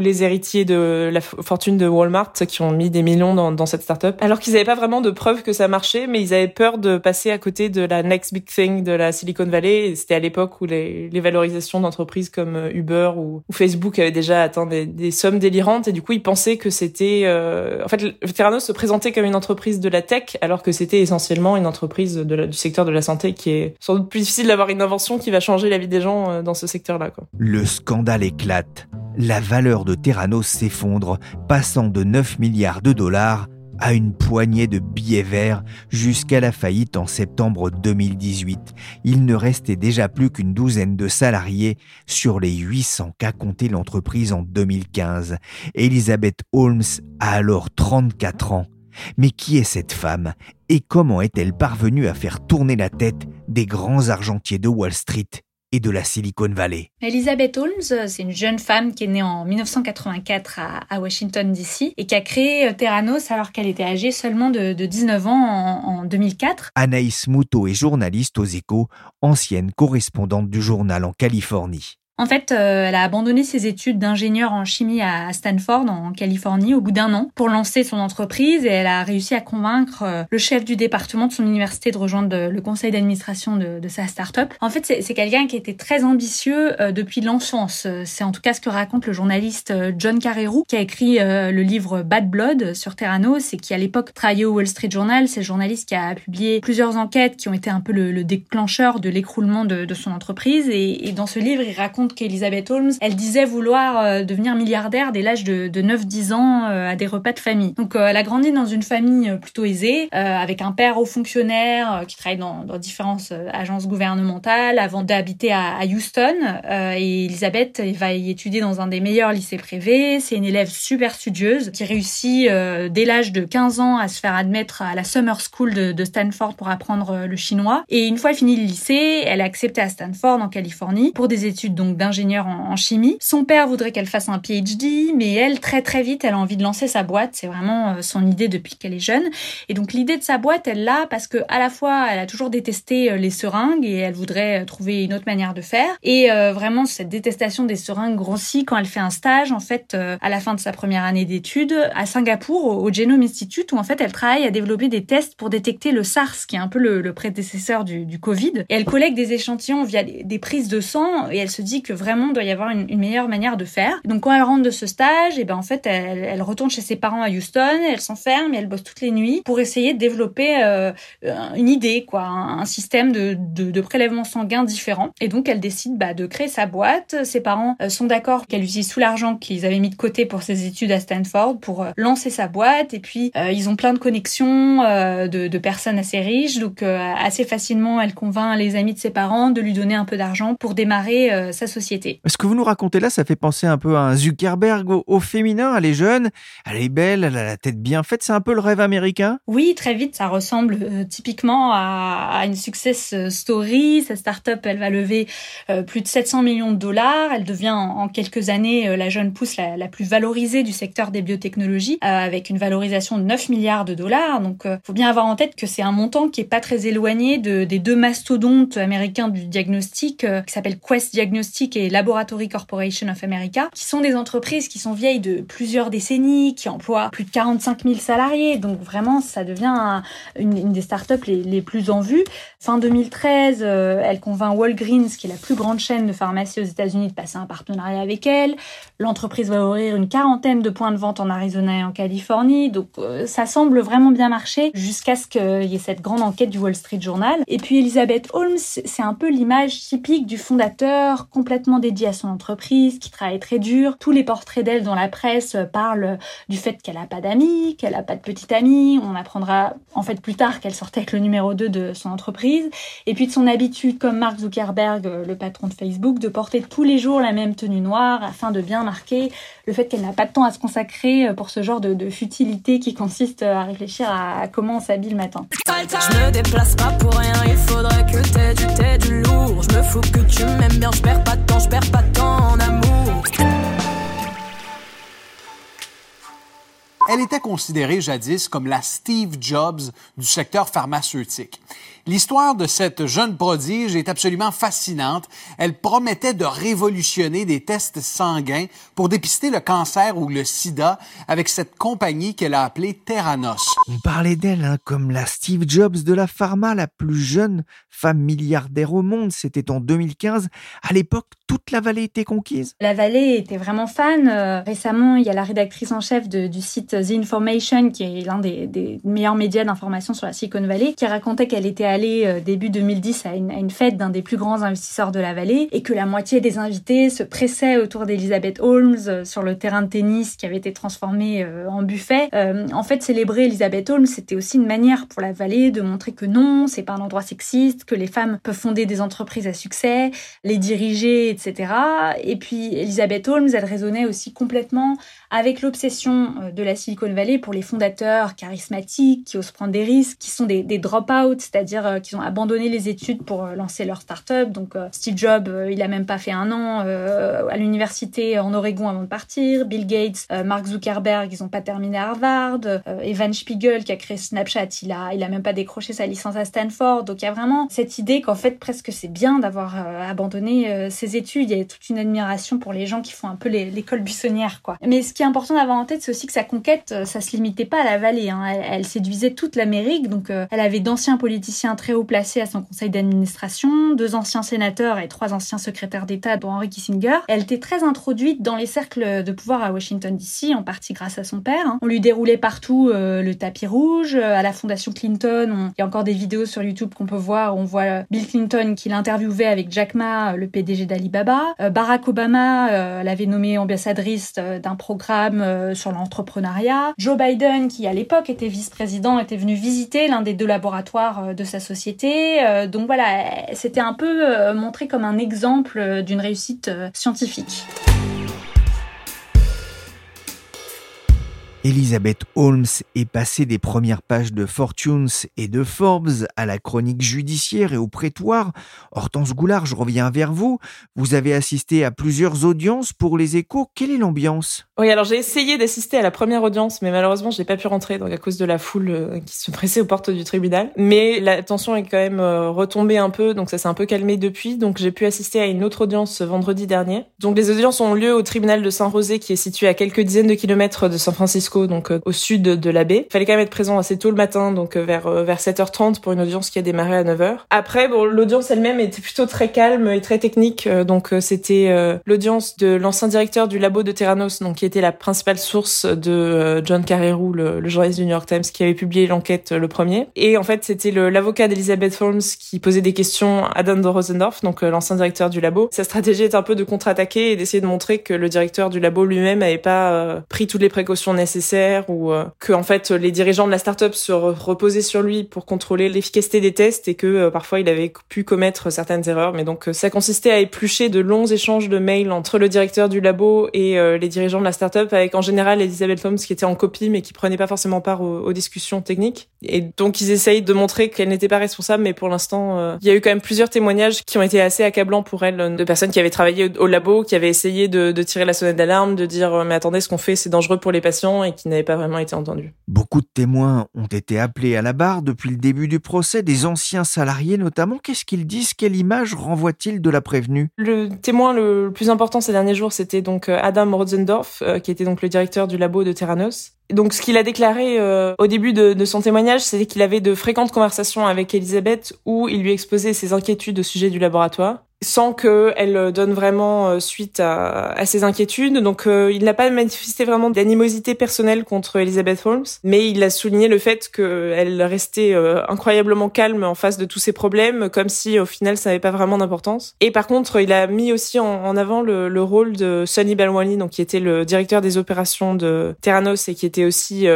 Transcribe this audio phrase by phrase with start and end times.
[0.00, 3.82] les héritiers de la fortune de Walmart qui ont mis des millions dans, dans cette
[3.82, 6.78] start-up, alors qu'ils n'avaient pas vraiment de preuves que ça marchait, mais ils avaient peur
[6.78, 9.94] de passer à côté de la next big thing de la Silicon Valley.
[9.96, 14.66] C'était à l'époque où les, valorisations d'entreprises comme euh, Uber ou, Facebook avaient déjà atteint
[14.66, 17.82] des, sommes délirantes et du coup ils pensaient que c'était euh...
[17.84, 21.56] en fait Theranos se présentait comme une entreprise de la tech alors que c'était essentiellement
[21.56, 24.82] une entreprise du secteur de la santé qui est sans doute plus difficile d'avoir une
[24.82, 27.10] invention qui va changer la vie des gens euh, dans ce secteur-là.
[27.38, 28.88] Le scandale éclate.
[29.16, 31.18] La valeur de Theranos s'effondre,
[31.48, 36.96] passant de 9 milliards de dollars à une poignée de billets verts jusqu'à la faillite
[36.96, 38.74] en septembre 2018.
[39.04, 41.76] Il ne restait déjà plus qu'une douzaine de salariés
[42.06, 45.36] sur les 800 qu'a compté l'entreprise en 2015.
[45.74, 46.82] Elizabeth Holmes
[47.20, 48.66] a alors 34 ans.
[49.18, 50.32] Mais qui est cette femme
[50.68, 55.45] et comment est-elle parvenue à faire tourner la tête des grands argentiers de Wall Street?
[55.72, 56.90] Et de la Silicon Valley.
[57.00, 60.60] Elizabeth Holmes, c'est une jeune femme qui est née en 1984
[60.90, 64.72] à, Washington DC et qui a créé euh, Terranos alors qu'elle était âgée seulement de,
[64.72, 66.70] 19 ans en, en 2004.
[66.74, 68.88] Anaïs Moutot est journaliste aux échos,
[69.20, 71.96] ancienne correspondante du journal en Californie.
[72.18, 76.72] En fait, euh, elle a abandonné ses études d'ingénieur en chimie à Stanford, en Californie,
[76.72, 80.22] au bout d'un an, pour lancer son entreprise et elle a réussi à convaincre euh,
[80.30, 84.54] le chef du département de son université de rejoindre le conseil d'administration de, sa start-up.
[84.60, 87.86] En fait, c'est quelqu'un qui était très ambitieux euh, depuis l'enfance.
[88.04, 91.62] C'est en tout cas ce que raconte le journaliste John Carreyrou, qui a écrit le
[91.62, 95.28] livre Bad Blood sur Terranos et qui à l'époque travaillait au Wall Street Journal.
[95.28, 99.00] C'est le journaliste qui a publié plusieurs enquêtes qui ont été un peu le, déclencheur
[99.00, 100.68] de l'écroulement de, son entreprise.
[100.68, 105.22] Et dans ce livre, il raconte qu'Elizabeth Holmes, elle disait vouloir euh, devenir milliardaire dès
[105.22, 107.72] l'âge de, 9-10 ans euh, à des repas de famille.
[107.72, 112.04] Donc euh, elle a grandi dans une famille plutôt aisée, avec un père haut fonctionnaire
[112.08, 116.34] qui travaille dans, différentes agences gouvernementales avant d'habiter à, Houston.
[116.68, 120.20] et Elisabeth va y étudier dans un des meilleurs lycées privés.
[120.20, 124.34] C'est une élève super studieuse qui réussit dès l'âge de 15 ans à se faire
[124.34, 127.84] admettre à la Summer School de, de Stanford pour apprendre le chinois.
[127.88, 131.46] Et une fois finie le lycée, elle est acceptée à Stanford en Californie pour des
[131.46, 133.16] études donc d'ingénieur en, chimie.
[133.20, 136.56] Son père voudrait qu'elle fasse un PhD, mais elle, très très vite, elle a envie
[136.56, 137.30] de lancer sa boîte.
[137.32, 139.24] C'est vraiment euh, son idée depuis qu'elle est jeune.
[139.68, 142.26] Et donc l'idée de sa boîte, elle l'a parce que à la fois, elle a
[142.26, 145.88] toujours détesté euh, les seringues et elle voudrait euh, trouver une autre manière de faire.
[146.02, 150.28] Et vraiment, cette détestation des seringues grossit quand elle fait un stage, en fait, à
[150.28, 154.00] la fin de sa première année d'études à Singapour, au, Genome Institute, où en fait,
[154.00, 157.12] elle travaille à développer des tests pour détecter le SARS, qui est un peu le,
[157.12, 158.64] prédécesseur du, du, Covid.
[158.68, 161.82] Et elle collecte des échantillons via des, des prises de sang et elle se dit
[161.86, 164.00] que vraiment doit y avoir une, meilleure manière de faire.
[164.04, 166.80] Donc quand elle rentre de ce stage, et eh ben en fait elle, retourne chez
[166.80, 169.98] ses parents à Houston, elle s'enferme et elle bosse toutes les nuits pour essayer de
[169.98, 170.92] développer euh,
[171.56, 175.10] une idée, quoi, un, système de, de, prélèvement sanguin différent.
[175.20, 177.16] Et donc elle décide bah, de créer sa boîte.
[177.24, 180.42] Ses parents euh, sont d'accord qu'elle utilise tout l'argent qu'ils avaient mis de côté pour
[180.42, 182.94] ses études à Stanford pour euh, lancer sa boîte.
[182.94, 188.00] Et puis ils ont plein de connexions de, de personnes assez riches, donc assez facilement
[188.00, 191.52] elle convainc les amis de ses parents de lui donner un peu d'argent pour démarrer
[191.52, 192.20] sa société société.
[192.26, 195.20] Ce que vous nous racontez là, ça fait penser un peu à un Zuckerberg au,
[195.20, 195.74] féminin.
[195.76, 196.30] Elle est jeune,
[196.64, 198.22] elle est belle, elle a la tête bien faite.
[198.22, 199.38] C'est un peu le rêve américain?
[199.46, 204.02] Oui, très vite, ça ressemble euh, typiquement à, une success story.
[204.02, 205.26] Sa start-up, elle va lever
[205.68, 207.32] euh, plus de 700 millions de dollars.
[207.34, 211.22] Elle devient en, quelques années euh, la jeune pousse la, plus valorisée du secteur des
[211.22, 214.40] biotechnologies, avec une valorisation de 9 milliards de dollars.
[214.40, 216.86] Donc, il faut bien avoir en tête que c'est un montant qui est pas très
[216.86, 223.08] éloigné de, des deux mastodontes américains du diagnostic, qui s'appellent Quest Diagnostic et Laboratory Corporation
[223.08, 227.24] of America, qui sont des entreprises qui sont vieilles de plusieurs décennies, qui emploient plus
[227.24, 228.58] de 45 000 salariés.
[228.58, 230.02] Donc vraiment, ça devient
[230.38, 232.24] une, des startups les, les plus en vue.
[232.60, 236.64] Fin 2013, euh, elle convainc Walgreens, qui est la plus grande chaîne de pharmacie aux
[236.64, 238.56] États-Unis, de passer un partenariat avec elle.
[238.98, 242.70] L'entreprise va ouvrir une quarantaine de points de vente en Arizona et en Californie.
[242.70, 246.50] Donc euh, ça semble vraiment bien marcher jusqu'à ce qu'il y ait cette grande enquête
[246.50, 247.40] du Wall Street Journal.
[247.46, 252.28] Et puis Elizabeth Holmes, c'est un peu l'image typique du fondateur complètement dédié à son
[252.28, 253.96] entreprise, qui travaille très dur.
[253.98, 257.92] Tous les portraits d'elle dans la presse parlent du fait qu'elle n'a pas d'amis, qu'elle
[257.92, 259.00] n'a pas de petite amie.
[259.02, 262.68] On apprendra en fait plus tard qu'elle sortait avec le numéro 2 de son entreprise.
[263.06, 266.84] Et puis de son habitude, comme Mark Zuckerberg, le patron de Facebook, de porter tous
[266.84, 269.32] les jours la même tenue noire afin de bien marquer
[269.66, 272.78] le fait qu'elle n'a pas de temps à se consacrer pour ce genre de, futilité
[272.78, 275.46] qui consiste à réfléchir à, comment on s'habille le matin.
[275.66, 279.62] Je me déplace pas pour rien, il faudrait que t'aies du, du lourd.
[279.62, 281.35] Je me fous que tu m'aimes bien, je perds pas
[287.08, 289.80] Elle était considérée jadis comme la Steve Jobs
[290.16, 291.60] du secteur pharmaceutique.
[292.08, 295.24] L'histoire de cette jeune prodige est absolument fascinante.
[295.58, 301.48] Elle promettait de révolutionner des tests sanguins pour dépister le cancer ou le sida avec
[301.48, 303.74] cette compagnie qu'elle a appelée Theranos.
[303.88, 308.18] On parlait d'elle hein, comme la Steve Jobs de la pharma, la plus jeune femme
[308.18, 309.32] milliardaire au monde.
[309.32, 310.46] C'était en 2015.
[310.88, 312.74] À l'époque, toute la vallée était conquise.
[312.80, 314.28] La vallée était vraiment fan.
[314.28, 318.20] Euh, récemment, il y a la rédactrice en chef du site The Information, qui est
[318.24, 322.40] l'un des, des meilleurs médias d'information sur la Silicon Valley, qui racontait qu'elle était euh,
[322.40, 325.92] début 2010 à une, fête d'un des plus grands investisseurs de la vallée et que
[325.92, 330.36] la moitié des invités se pressaient autour d'Elizabeth Holmes euh, sur le terrain de tennis
[330.36, 332.28] qui avait été transformé euh, en buffet.
[332.32, 336.26] en fait, célébrer Elizabeth Holmes, c'était aussi une manière pour la vallée de montrer que
[336.26, 340.10] non, c'est pas un endroit sexiste, que les femmes peuvent fonder des entreprises à succès,
[340.44, 341.72] les diriger, etc.
[342.22, 344.96] Et puis Elizabeth Holmes, elle résonnait aussi complètement
[345.30, 350.18] avec l'obsession de la Silicon Valley pour les fondateurs charismatiques qui osent prendre des risques,
[350.18, 354.00] qui sont des, des drop-out, c'est-à-dire qui ont abandonné les études pour euh, lancer leur
[354.00, 354.50] start-up.
[354.50, 358.52] Donc euh, Steve Jobs, euh, il a même pas fait un an à l'université en
[358.54, 359.66] Oregon avant de partir.
[359.66, 362.60] Bill Gates, Mark Zuckerberg, ils ont pas terminé Harvard.
[363.02, 366.36] Evan Spiegel qui a créé Snapchat, il a il a même pas décroché sa licence
[366.36, 367.04] à Stanford.
[367.04, 371.16] Donc il y a vraiment cette idée qu'en fait presque c'est bien d'avoir abandonné ses
[371.16, 371.50] études.
[371.50, 374.60] Il y a toute une admiration pour les gens qui font un peu l'école buissonnière
[374.62, 374.76] quoi.
[374.86, 377.32] Mais ce qui est important d'avoir en tête, c'est aussi que sa conquête, ça se
[377.32, 378.30] limitait pas à la vallée.
[378.30, 378.44] Hein.
[378.70, 380.08] Elle, séduisait toute l'Amérique.
[380.08, 384.98] Donc elle avait d'anciens politiciens très haut placés à son conseil d'administration, deux anciens sénateurs
[384.98, 387.18] et trois anciens secrétaires d'État, dont Henry Kissinger.
[387.28, 391.18] Elle était très introduite dans les cercles de pouvoir à Washington DC, en partie grâce
[391.18, 391.66] à son père.
[391.66, 391.78] Hein.
[391.82, 394.14] On lui déroulait partout euh, le tapis rouge.
[394.16, 397.56] À la fondation Clinton, il y a encore des vidéos sur YouTube qu'on peut voir.
[397.56, 401.54] Où on voit Bill Clinton qui l'interviewait avec Jack Ma, le PDG d'Alibaba.
[401.60, 406.94] Euh, Barack Obama euh, l'avait nommée ambassadrice d'un programme sur l'entrepreneuriat.
[406.98, 411.44] Joe Biden, qui à l'époque était vice-président, était venu visiter l'un des deux laboratoires de
[411.44, 412.44] sa société.
[412.44, 417.66] Euh, donc voilà, c'était un peu euh, montré comme un exemple d'une réussite euh, scientifique.
[421.66, 427.02] Elizabeth Holmes est passée des premières pages de Fortunes et de Forbes à la chronique
[427.02, 428.52] judiciaire et au prétoire.
[428.92, 430.60] Hortense Goulard, je reviens vers vous.
[430.94, 433.68] Vous avez assisté à plusieurs audiences pour les échos.
[433.74, 434.68] Quelle est l'ambiance?
[434.78, 437.66] Oui, alors j'ai essayé d'assister à la première audience, mais malheureusement, je n'ai pas pu
[437.66, 440.70] rentrer donc à cause de la foule euh, qui se pressait aux portes du tribunal.
[440.76, 443.86] Mais la tension est quand même euh, retombée un peu, donc ça s'est un peu
[443.86, 444.56] calmé depuis.
[444.56, 447.06] Donc j'ai pu assister à une autre audience vendredi dernier.
[447.18, 450.28] Donc les audiences ont lieu au tribunal de Saint-Rosé, qui est situé à quelques dizaines
[450.28, 453.06] de kilomètres de San Francisco donc euh, au sud de la baie.
[453.08, 455.38] Il fallait quand même être présent assez tôt le matin, donc euh, vers euh, vers
[455.38, 457.38] 7h30 pour une audience qui a démarré à 9h.
[457.50, 462.74] Après, bon, l'audience elle-même était plutôt très calme et très technique, donc c'était l'audience de
[462.74, 467.32] l'ancien directeur du labo de Terranos, donc qui était la principale source de John Carreyrou,
[467.32, 470.08] le, le, journaliste du New York Times, qui avait publié l'enquête le premier.
[470.16, 474.42] Et en fait, c'était l'avocat d'Elizabeth Holmes qui posait des questions à Dan de Rosendorf,
[474.42, 475.68] donc l'ancien directeur du labo.
[475.72, 478.80] Sa stratégie est un peu de contre-attaquer et d'essayer de montrer que le directeur du
[478.80, 483.10] labo lui-même n'avait pas pris toutes les précautions nécessaires nécessaire ou que en fait les
[483.10, 487.28] dirigeants de la startup se reposaient sur lui pour contrôler l'efficacité des tests et que
[487.28, 489.32] parfois il avait pu commettre certaines erreurs.
[489.32, 493.00] Mais donc ça consistait à éplucher de longs échanges de mails entre le directeur du
[493.00, 496.54] labo et les dirigeants de la startup avec en général Elizabeth Holmes qui était en
[496.54, 499.28] copie mais qui prenait pas forcément part aux, discussions techniques.
[499.42, 502.90] Et donc ils essayent de montrer qu'elle n'était pas responsable, mais pour l'instant, il y
[502.90, 505.90] a eu quand même plusieurs témoignages qui ont été assez accablants pour elle de personnes
[505.90, 509.06] qui avaient travaillé au, labo, qui avaient essayé de, de tirer la sonnette d'alarme, de
[509.06, 511.76] dire mais attendez, ce qu'on fait c'est dangereux pour les patients et qui n'avaient pas
[511.76, 512.54] vraiment été entendus.
[512.66, 516.46] Beaucoup de témoins ont été appelés à la barre depuis le début du procès, des
[516.46, 517.78] anciens salariés notamment.
[517.78, 518.54] Qu'est-ce qu'ils disent?
[518.54, 520.48] Quelle image renvoie-t-il de la prévenue?
[520.56, 524.70] Le témoin le plus important ces derniers jours, c'était donc euh, Adam Rotzendorf, euh, qui
[524.70, 526.52] était donc le directeur du labo de Terranos.
[526.72, 530.00] Donc, ce qu'il a déclaré euh, au début de, de son témoignage, c'était qu'il avait
[530.00, 534.65] de fréquentes conversations avec Elisabeth où il lui exposait ses inquiétudes au sujet du laboratoire
[534.82, 538.58] sans qu'elle donne vraiment euh, suite à, à ses inquiétudes.
[538.58, 543.10] Donc euh, il n'a pas manifesté vraiment d'animosité personnelle contre Elizabeth Holmes, mais il a
[543.10, 547.88] souligné le fait qu'elle restait euh, incroyablement calme en face de tous ces problèmes, comme
[547.88, 549.74] si au final ça n'avait pas vraiment d'importance.
[549.80, 553.56] Et par contre, il a mis aussi en, avant le, le, rôle de Sonny Balwani,
[553.56, 557.06] donc qui était le directeur des opérations de Terranos et qui était aussi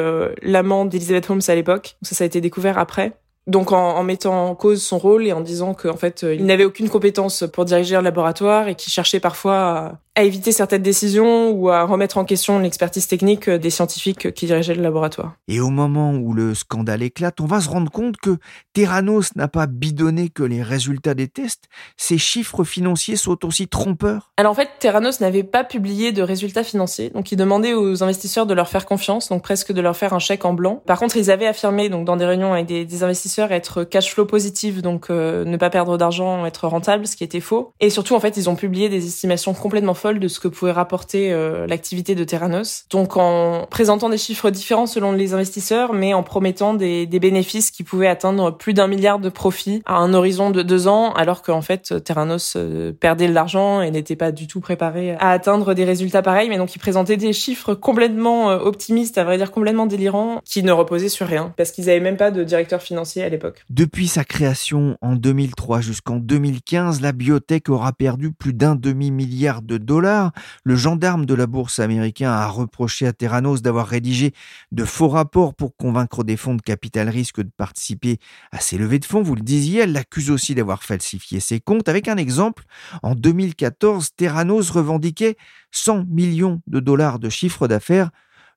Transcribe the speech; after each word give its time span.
l'amant 0.43 0.85
d'Elizabeth 0.85 1.29
Holmes 1.31 1.41
à 1.49 1.55
l'époque. 1.55 1.97
Ça, 2.03 2.15
ça 2.15 2.25
a 2.25 2.27
été 2.27 2.41
découvert 2.41 2.79
après 2.79 3.13
donc 3.51 3.73
en, 3.73 4.03
mettant 4.03 4.51
en 4.51 4.55
cause 4.55 4.83
son 4.83 4.99
rôle 4.99 5.27
et 5.27 5.33
en 5.33 5.41
disant 5.41 5.75
qu'en 5.75 5.97
fait 5.97 6.23
il 6.23 6.47
n'avait 6.47 6.65
aucune 6.65 6.89
compétence 6.89 7.45
pour 7.53 7.65
diriger 7.65 7.97
un 7.97 8.03
laboratoire 8.03 8.69
et 8.69 8.75
qu'il 8.75 8.93
cherchait 8.93 9.21
parfois 9.21 9.99
à, 10.21 10.25
éviter 10.25 10.53
certaines 10.53 10.83
décisions 10.83 11.51
ou 11.51 11.71
à 11.71 11.85
remettre 11.85 12.19
en 12.19 12.25
question 12.25 12.59
l'expertise 12.59 13.07
technique 13.07 13.49
des 13.49 13.71
scientifiques 13.71 14.33
qui 14.33 14.47
dirigeaient 14.47 14.75
le 14.75 14.83
laboratoire. 14.83 15.35
Et 15.49 15.61
au 15.61 15.71
moment 15.71 16.13
où 16.13 16.33
le 16.33 16.55
scandale 16.55 17.03
éclate, 17.03 17.41
on 17.41 17.47
va 17.47 17.61
se 17.61 17.69
rendre 17.69 17.91
compte 17.91 18.17
que 18.17 18.39
Terranos 18.73 19.35
n'a 19.37 19.49
pas 19.49 19.67
bidonné 19.67 20.29
que 20.29 20.43
les 20.43 20.63
résultats 20.63 21.15
des 21.15 21.29
tests, 21.29 21.65
ses 21.97 22.19
chiffres 22.19 22.65
financiers 22.65 23.17
sont 23.17 23.45
aussi 23.45 23.69
trompeurs. 23.69 24.33
Alors 24.37 24.53
en 24.53 24.55
fait, 24.55 24.69
Terranos 24.79 25.21
n'avait 25.21 25.43
pas 25.43 25.65
publié 25.65 26.13
de 26.13 26.23
résultats 26.23 26.65
financiers, 26.65 27.11
donc 27.11 27.33
il 27.33 27.37
demandait 27.37 27.75
aux 27.75 28.03
investisseurs 28.03 28.47
de 28.47 28.55
leur 28.55 28.69
faire 28.69 28.87
confiance, 28.87 29.29
donc 29.29 29.43
presque 29.43 29.73
de 29.73 29.81
leur 29.81 29.97
faire 29.97 30.13
un 30.13 30.19
chèque 30.19 30.45
en 30.45 30.53
blanc. 30.53 30.83
Par 30.87 30.99
contre, 30.99 31.17
ils 31.17 31.31
avaient 31.31 31.47
affirmé 31.47 31.89
donc 31.89 32.05
dans 32.05 32.17
des 32.17 32.27
réunions 32.27 32.53
avec 32.53 32.67
des, 32.67 33.03
investisseurs 33.03 33.53
être 33.53 33.85
cash 33.85 34.13
flow 34.13 34.27
positif, 34.27 34.83
donc 34.83 35.11
euh, 35.11 35.45
ne 35.45 35.57
pas 35.57 35.71
perdre 35.71 35.97
d'argent, 35.97 36.45
être 36.45 36.67
rentable, 36.67 37.07
ce 37.07 37.17
qui 37.17 37.25
était 37.25 37.41
faux. 37.41 37.73
Et 37.81 37.89
surtout 37.89 38.15
en 38.15 38.21
fait, 38.21 38.37
ils 38.37 38.51
ont 38.51 38.57
publié 38.57 38.89
des 38.89 39.07
estimations 39.07 39.55
complètement 39.55 39.95
folles 39.95 40.10
de 40.19 40.29
ce 40.29 40.41
que 40.41 40.49
pouvait 40.49 40.73
rapporter 40.73 41.33
euh, 41.33 41.67
l'activité 41.67 42.15
de 42.15 42.25
Terranos. 42.25 42.85
Donc 42.91 43.17
en 43.17 43.67
présentant 43.71 44.09
des 44.09 44.19
chiffres 44.19 44.51
différents 44.51 44.87
selon 44.87 45.13
les 45.13 45.35
investisseurs, 45.35 45.93
mais 45.93 46.15
en 46.15 46.23
promettant 46.23 46.75
des, 46.75 47.07
bénéfices 47.07 47.71
qui 47.71 47.85
pouvaient 47.85 48.09
atteindre 48.09 48.51
plus 48.51 48.73
d'un 48.73 48.87
milliard 48.87 49.19
de 49.19 49.29
profits 49.29 49.83
à 49.85 49.97
un 49.97 50.15
horizon 50.15 50.51
de 50.51 50.63
deux 50.63 50.89
ans, 50.89 51.13
alors 51.13 51.43
qu'en 51.43 51.61
fait 51.61 52.03
Terranos 52.03 52.55
euh, 52.57 52.93
perdait 52.93 53.29
de 53.29 53.35
l'argent 53.35 53.83
et 53.83 53.91
n'était 53.91 54.17
pas 54.17 54.33
du 54.33 54.47
tout 54.47 54.61
préparé 54.61 55.13
à 55.13 55.31
atteindre 55.31 55.75
des 55.75 55.85
résultats 55.85 56.23
pareils. 56.23 56.49
Mais 56.49 56.57
donc 56.57 56.75
ils 56.75 56.79
présentaient 56.79 57.19
des 57.19 57.35
chiffres 57.35 57.75
complètement 57.75 58.51
euh, 58.51 58.59
optimistes, 58.59 59.19
à 59.19 59.25
vrai 59.25 59.37
dire 59.37 59.53
complètement 59.53 59.87
délirants, 59.87 60.41
qui 60.47 60.63
ne 60.63 60.73
reposaient 60.73 61.11
sur 61.11 61.27
rien, 61.27 61.53
parce 61.59 61.73
qu'ils 61.73 61.87
n'avaient 61.87 62.01
même 62.01 62.17
pas 62.17 62.31
de 62.31 62.43
directeur 62.43 62.81
financier 62.81 63.23
à 63.23 63.29
l'époque. 63.29 63.65
Depuis 63.69 64.09
sa 64.09 64.25
création 64.25 64.97
en 65.03 65.15
2003 65.15 65.81
jusqu'en 65.81 66.17
2015, 66.17 67.03
la 67.03 67.13
biotech 67.13 67.69
aura 67.69 67.93
perdu 67.93 68.33
plus 68.33 68.55
d'un 68.55 68.75
demi-milliard 68.75 69.63
de 69.63 69.77
dollars, 69.77 69.90
le 69.99 70.77
gendarme 70.77 71.27
de 71.27 71.35
la 71.35 71.47
bourse 71.47 71.81
américain 71.81 72.31
a 72.31 72.47
reproché 72.47 73.07
à 73.07 73.13
Terranos 73.13 73.63
d'avoir 73.63 73.89
rédigé 73.89 74.33
de 74.73 74.85
faux 74.85 75.09
rapports 75.09 75.55
pour 75.55 75.77
convaincre 75.77 76.23
des 76.23 76.37
fonds 76.37 76.55
de 76.55 76.63
capital 76.63 77.09
risque 77.09 77.41
de 77.41 77.51
participer 77.57 78.19
à 78.53 78.61
ces 78.61 78.79
levées 78.79 78.99
de 78.99 79.05
fonds. 79.05 79.23
Vous 79.23 79.35
le 79.35 79.43
disiez, 79.43 79.81
elle 79.81 79.93
l'accuse 79.93 80.31
aussi 80.31 80.55
d'avoir 80.55 80.83
falsifié 80.83 81.41
ses 81.41 81.61
comptes. 81.61 81.89
Avec 81.89 82.09
un 82.09 82.17
exemple, 82.17 82.65
en 83.03 83.15
2014, 83.15 84.11
Terranos 84.17 84.71
revendiquait 84.71 85.37
100 85.73 86.05
millions 86.09 86.63
de 86.67 86.81
dollars 86.81 87.19
de 87.19 87.29
chiffre 87.29 87.67
d'affaires 87.67 88.11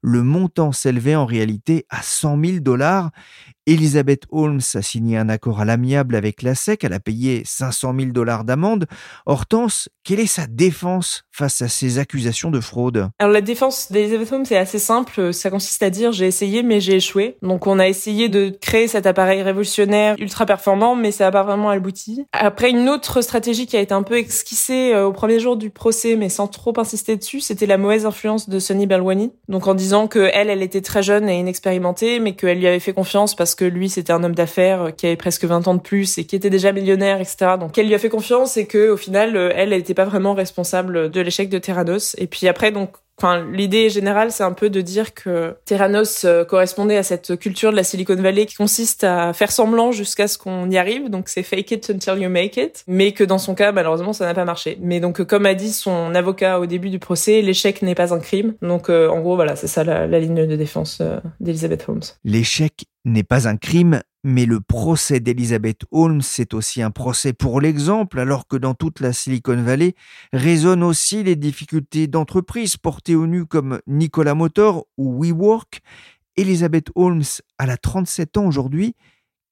le 0.04 0.22
montant 0.22 0.74
s'élevait 0.74 1.15
en 1.15 1.26
réalité 1.26 1.86
à 1.89 2.02
100 2.04 2.39
000 2.43 2.60
dollars. 2.60 3.12
Elizabeth 3.65 4.23
Holmes 4.30 4.60
a 4.73 4.82
signé 4.82 5.17
un 5.17 5.30
accord 5.30 5.62
à 5.62 5.65
l'amiable 5.65 6.15
avec 6.15 6.41
la 6.41 6.54
SEC, 6.54 6.84
elle 6.84 6.91
a 6.91 6.99
payé 6.99 7.43
500 7.45 7.93
000 7.97 8.12
dollars 8.12 8.43
d'amende. 8.43 8.88
Hortense, 9.26 9.88
quelle 10.04 10.19
est 10.19 10.28
sa 10.28 10.47
défense 10.47 11.23
face 11.32 11.62
à 11.62 11.69
ces 11.69 11.97
accusations 11.97 12.52
de 12.52 12.60
fraude? 12.60 13.08
Alors 13.19 13.32
la 13.32 13.39
défense 13.39 13.89
d'Elizabeth 13.89 14.34
Holmes 14.34 14.45
c'est 14.45 14.58
assez 14.58 14.80
simple, 14.80 15.34
ça 15.34 15.49
consiste 15.49 15.82
à 15.82 15.89
dire 15.89 16.12
j'ai 16.12 16.28
essayé 16.28 16.62
mais 16.62 16.82
j'ai 16.82 16.95
échoué. 16.95 17.38
Donc 17.41 17.65
on 17.65 17.80
a 17.80 17.88
essayé 17.88 18.28
de 18.28 18.49
créer 18.49 18.89
cet 18.89 19.06
appareil 19.06 19.41
révolutionnaire 19.41 20.15
ultra 20.19 20.45
performant 20.45 20.95
mais 20.95 21.12
ça 21.13 21.23
n'a 21.23 21.32
pas 21.32 21.43
vraiment 21.43 21.69
abouti. 21.69 22.26
Après 22.34 22.69
une 22.69 22.89
autre 22.89 23.21
stratégie 23.21 23.65
qui 23.65 23.78
a 23.78 23.82
été 23.82 23.93
un 23.93 24.04
peu 24.04 24.17
esquissée 24.17 24.91
euh, 24.93 25.06
au 25.06 25.13
premier 25.13 25.39
jour 25.39 25.56
du 25.56 25.69
procès 25.69 26.17
mais 26.17 26.28
sans 26.28 26.47
trop 26.47 26.73
insister 26.78 27.15
dessus, 27.15 27.39
c'était 27.39 27.65
la 27.65 27.78
mauvaise 27.78 28.06
influence 28.06 28.49
de 28.49 28.60
Sonny 28.60 28.88
Balwani. 28.88 29.32
Donc 29.47 29.67
en 29.67 29.73
disant 29.73 30.08
que 30.10 30.30
elle, 30.34 30.49
elle 30.49 30.62
était 30.62 30.82
très 30.82 31.02
jeune 31.02 31.30
et 31.30 31.39
inexpérimentée, 31.39 32.19
mais 32.19 32.36
qu'elle 32.36 32.60
lui 32.60 32.67
avait 32.67 32.82
fait 32.82 32.93
confiance 32.93 33.36
parce 33.36 33.53
que 33.56 33.66
lui, 33.66 33.89
c'était 33.89 34.13
un 34.13 34.24
homme 34.24 34.36
d'affaires 34.36 34.82
euh, 34.84 34.92
qui 34.92 35.06
avait 35.06 35.16
presque 35.16 35.46
20 35.46 35.68
ans 35.68 35.76
de 35.76 35.82
plus 35.82 36.18
et 36.18 36.26
qui 36.26 36.36
était 36.36 36.50
déjà 36.50 36.72
millionnaire, 36.72 37.20
etc. 37.20 37.56
Donc 37.60 37.78
elle 37.78 37.88
lui 37.88 37.96
a 37.96 38.00
fait 38.00 38.10
confiance 38.10 38.58
et 38.58 38.66
que 38.66 38.89
au 38.89 38.98
final, 38.98 39.36
euh, 39.36 39.52
elle, 39.56 39.74
elle 39.74 39.80
n'était 39.80 39.94
pas 39.94 40.06
vraiment 40.06 40.34
responsable 40.34 41.10
de 41.12 41.22
l'échec 41.22 41.50
de 41.50 41.58
Terranos. 41.58 42.16
Et 42.18 42.28
puis 42.28 42.48
après, 42.48 42.72
donc 42.72 42.92
L'idée 43.52 43.89
générale, 43.89 44.32
c'est 44.32 44.43
un 44.43 44.52
peu 44.52 44.69
de 44.69 44.82
dire 44.82 45.13
que 45.13 45.56
Terranos 45.65 46.26
euh, 46.26 46.43
correspondait 46.43 46.97
à 46.97 47.04
cette 47.04 47.38
culture 47.38 47.71
de 47.71 47.76
la 47.78 47.84
Silicon 47.84 48.15
Valley 48.15 48.45
qui 48.45 48.56
consiste 48.56 49.04
à 49.04 49.34
faire 49.34 49.52
semblant 49.52 49.91
jusqu'à 49.91 50.28
ce 50.28 50.38
qu'on 50.38 50.69
y 50.69 50.78
arrive. 50.78 51.10
Donc, 51.10 51.30
c'est 51.30 51.43
fake 51.43 51.71
it 51.71 51.89
until 51.89 52.21
you 52.21 52.30
make 52.30 52.58
it. 52.58 52.84
Mais 52.88 53.13
que 53.13 53.23
dans 53.23 53.38
son 53.38 53.56
cas, 53.56 53.71
malheureusement, 53.71 54.13
ça 54.13 54.26
n'a 54.26 54.34
pas 54.34 54.45
marché. 54.45 54.78
Mais 54.82 54.99
donc, 54.99 55.23
comme 55.23 55.45
a 55.45 55.54
dit 55.54 55.71
son 55.71 56.13
avocat 56.15 56.60
au 56.60 56.65
début 56.65 56.89
du 56.89 56.99
procès, 56.99 57.41
l'échec 57.41 57.82
n'est 57.82 57.95
pas 57.95 58.13
un 58.13 58.19
crime. 58.19 58.56
Donc, 58.62 58.89
euh, 58.89 59.08
en 59.08 59.21
gros, 59.21 59.36
voilà, 59.36 59.56
c'est 59.56 59.67
ça 59.67 59.84
la, 59.84 60.08
ligne 60.19 60.45
de 60.45 60.56
défense 60.56 60.99
euh, 61.02 61.19
d'Elizabeth 61.39 61.86
Holmes. 61.88 62.02
L'échec 62.23 62.86
n'est 63.06 63.23
pas 63.23 63.47
un 63.47 63.58
crime, 63.58 64.02
mais 64.23 64.45
le 64.45 64.62
procès 64.62 65.19
d'Elizabeth 65.19 65.81
Holmes, 65.91 66.21
c'est 66.21 66.53
aussi 66.53 66.81
un 66.81 66.91
procès 66.91 67.33
pour 67.33 67.59
l'exemple, 67.59 68.19
alors 68.19 68.47
que 68.47 68.55
dans 68.55 68.73
toute 68.73 68.99
la 68.99 69.12
Silicon 69.12 69.62
Valley 69.62 69.95
résonnent 70.31 70.83
aussi 70.83 71.23
les 71.23 71.36
difficultés 71.36 72.07
d'entreprises 72.07 72.77
portées 72.77 73.15
au 73.15 73.27
nu 73.27 73.45
comme 73.45 73.81
Nikola 73.88 74.33
Motor 74.33 74.86
ou 74.97 75.23
WeWork. 75.23 75.81
Elizabeth 76.36 76.89
Holmes, 76.95 77.23
a 77.57 77.65
la 77.65 77.77
37 77.77 78.38
ans 78.38 78.45
aujourd'hui, 78.45 78.95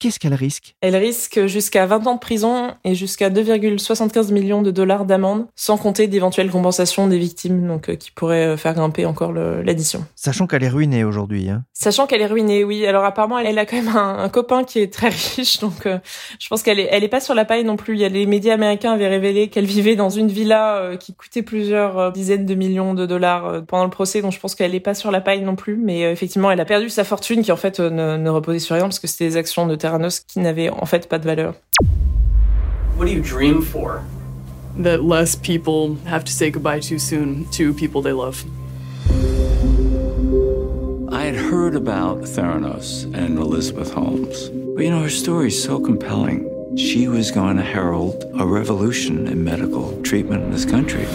Qu'est-ce 0.02 0.18
qu'elle 0.18 0.34
risque? 0.34 0.74
Elle 0.80 0.96
risque 0.96 1.46
jusqu'à 1.46 1.86
20 1.86 2.08
ans 2.08 2.14
de 2.14 2.18
prison 2.18 2.74
et 2.82 2.96
jusqu'à 2.96 3.30
2,75 3.30 4.32
millions 4.32 4.60
de 4.60 4.72
dollars 4.72 5.04
d'amende, 5.04 5.46
sans 5.54 5.78
compter 5.78 6.08
d'éventuelles 6.08 6.50
compensations 6.50 7.06
des 7.06 7.18
victimes, 7.18 7.68
donc 7.68 7.88
euh, 7.88 7.94
qui 7.94 8.10
pourraient 8.10 8.48
euh, 8.48 8.56
faire 8.56 8.74
grimper 8.74 9.06
encore 9.06 9.32
l'addition. 9.32 10.04
Sachant 10.16 10.48
qu'elle 10.48 10.64
est 10.64 10.68
ruinée 10.68 11.04
aujourd'hui. 11.04 11.50
Hein. 11.50 11.62
Sachant 11.72 12.08
qu'elle 12.08 12.20
est 12.20 12.26
ruinée, 12.26 12.64
oui. 12.64 12.84
Alors 12.84 13.04
apparemment, 13.04 13.38
elle, 13.38 13.56
a 13.56 13.64
quand 13.64 13.76
même 13.76 13.94
un, 13.94 14.28
copain 14.28 14.64
qui 14.64 14.80
est 14.80 14.92
très 14.92 15.08
riche, 15.10 15.60
donc 15.60 15.86
euh, 15.86 16.00
je 16.40 16.48
pense 16.48 16.64
qu'elle 16.64 16.80
est, 16.80 16.88
elle 16.90 17.04
est 17.04 17.08
pas 17.08 17.20
sur 17.20 17.36
la 17.36 17.44
paille 17.44 17.62
non 17.62 17.76
plus. 17.76 17.94
Il 17.94 18.00
y 18.00 18.04
a 18.04 18.08
les 18.08 18.26
médias 18.26 18.54
américains 18.54 18.94
avaient 18.94 19.06
révélé 19.06 19.50
qu'elle 19.50 19.66
vivait 19.66 19.94
dans 19.94 20.10
une 20.10 20.32
villa 20.32 20.96
qui 20.98 21.14
coûtait 21.14 21.42
plusieurs 21.42 22.10
dizaines 22.10 22.44
de 22.44 22.54
millions 22.56 22.94
de 22.94 23.06
dollars 23.06 23.62
pendant 23.68 23.84
le 23.84 23.90
procès, 23.90 24.20
donc 24.20 24.32
je 24.32 24.40
pense 24.40 24.56
qu'elle 24.56 24.74
est 24.74 24.80
pas 24.80 24.94
sur 24.94 25.12
la 25.12 25.20
paille 25.20 25.42
non 25.42 25.54
plus. 25.54 25.76
Mais 25.76 26.00
effectivement, 26.00 26.50
elle 26.50 26.60
a 26.60 26.64
perdu 26.64 26.88
sa 26.88 27.04
fortune 27.04 27.42
qui 27.42 27.52
en 27.52 27.56
fait 27.56 27.78
ne, 27.78 28.16
ne 28.16 28.30
reposait 28.30 28.58
sur 28.58 28.74
rien 28.74 28.86
parce 28.86 28.98
que 28.98 29.06
c'était 29.06 29.28
des 29.28 29.36
actions 29.36 29.68
de 29.68 29.76
terrain 29.76 29.91
qui 30.26 30.40
n'avait 30.40 30.70
en 30.70 30.86
fait 30.86 31.08
pas 31.08 31.18
de 31.18 31.24
valeur. 31.24 31.54
What 32.96 33.06
do 33.06 33.12
you 33.12 33.22
dream 33.22 33.62
for? 33.62 34.02
That 34.82 35.02
less 35.02 35.36
people 35.36 35.96
have 36.06 36.24
to 36.24 36.32
say 36.32 36.50
goodbye 36.50 36.80
too 36.80 36.98
soon 36.98 37.46
to 37.52 37.72
people 37.74 38.02
they 38.02 38.12
love. 38.12 38.44
I 41.10 41.24
had 41.24 41.36
heard 41.36 41.74
about 41.74 42.22
Theranos 42.24 43.04
and 43.14 43.38
Elizabeth 43.38 43.92
Holmes, 43.92 44.50
but 44.74 44.84
you 44.84 44.90
know, 44.90 45.02
her 45.02 45.10
story 45.10 45.48
is 45.48 45.62
so 45.62 45.78
compelling. 45.78 46.48
she 46.76 47.06
was 47.06 47.30
going 47.30 47.56
to 47.56 47.62
herald 47.62 48.24
a 48.38 48.46
revolution 48.46 49.26
in 49.26 49.44
medical 49.44 50.00
treatment 50.02 50.44
in 50.44 50.50
this 50.50 50.64
country. 50.64 51.06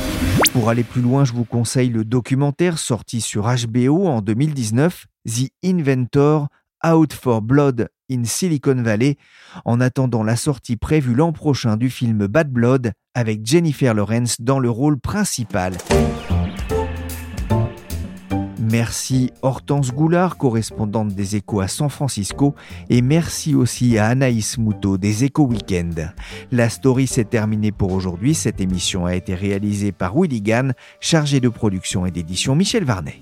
Pour 0.54 0.70
aller 0.70 0.84
plus 0.84 1.02
loin, 1.02 1.26
je 1.26 1.34
vous 1.34 1.46
conseille 1.46 1.90
le 1.90 2.04
documentaire 2.04 2.78
sorti 2.78 3.22
sur 3.22 3.44
HBO 3.44 4.08
en 4.08 4.22
2019, 4.22 5.08
The 5.26 5.50
Inventor 5.64 6.48
Out 6.86 7.14
for 7.14 7.42
Blood 7.42 7.90
in 8.10 8.24
Silicon 8.24 8.82
Valley, 8.82 9.18
en 9.66 9.82
attendant 9.82 10.24
la 10.24 10.36
sortie 10.36 10.78
prévue 10.78 11.14
l'an 11.14 11.32
prochain 11.32 11.78
du 11.78 11.90
film 11.90 12.28
Bad 12.28 12.50
Blood 12.50 12.92
avec 13.14 13.46
Jennifer 13.46 13.94
Lawrence 13.94 14.42
dans 14.42 14.60
le 14.60 14.70
rôle 14.70 15.00
principal. 15.00 15.74
Merci 18.70 19.32
Hortense 19.44 19.94
Goulard, 19.94 20.38
correspondante 20.38 21.16
des 21.16 21.38
Échos 21.38 21.62
à 21.62 21.70
San 21.70 21.90
Francisco, 21.90 22.54
et 22.90 23.02
merci 23.02 23.56
aussi 23.56 23.98
à 23.98 24.08
Anaïs 24.08 24.58
Moutot 24.58 24.98
des 24.98 25.24
Échos 25.24 25.46
Weekend. 25.46 26.14
La 26.52 26.70
story 26.70 27.08
s'est 27.08 27.24
terminée 27.24 27.72
pour 27.72 27.94
aujourd'hui. 27.94 28.34
Cette 28.34 28.60
émission 28.60 29.06
a 29.06 29.16
été 29.16 29.36
réalisée 29.36 29.94
par 29.94 30.20
Willy 30.20 30.42
Gann, 30.42 30.74
chargé 31.00 31.40
de 31.40 31.48
production 31.48 32.06
et 32.06 32.12
d'édition 32.12 32.56
Michel 32.56 32.84
Varnet. 32.84 33.22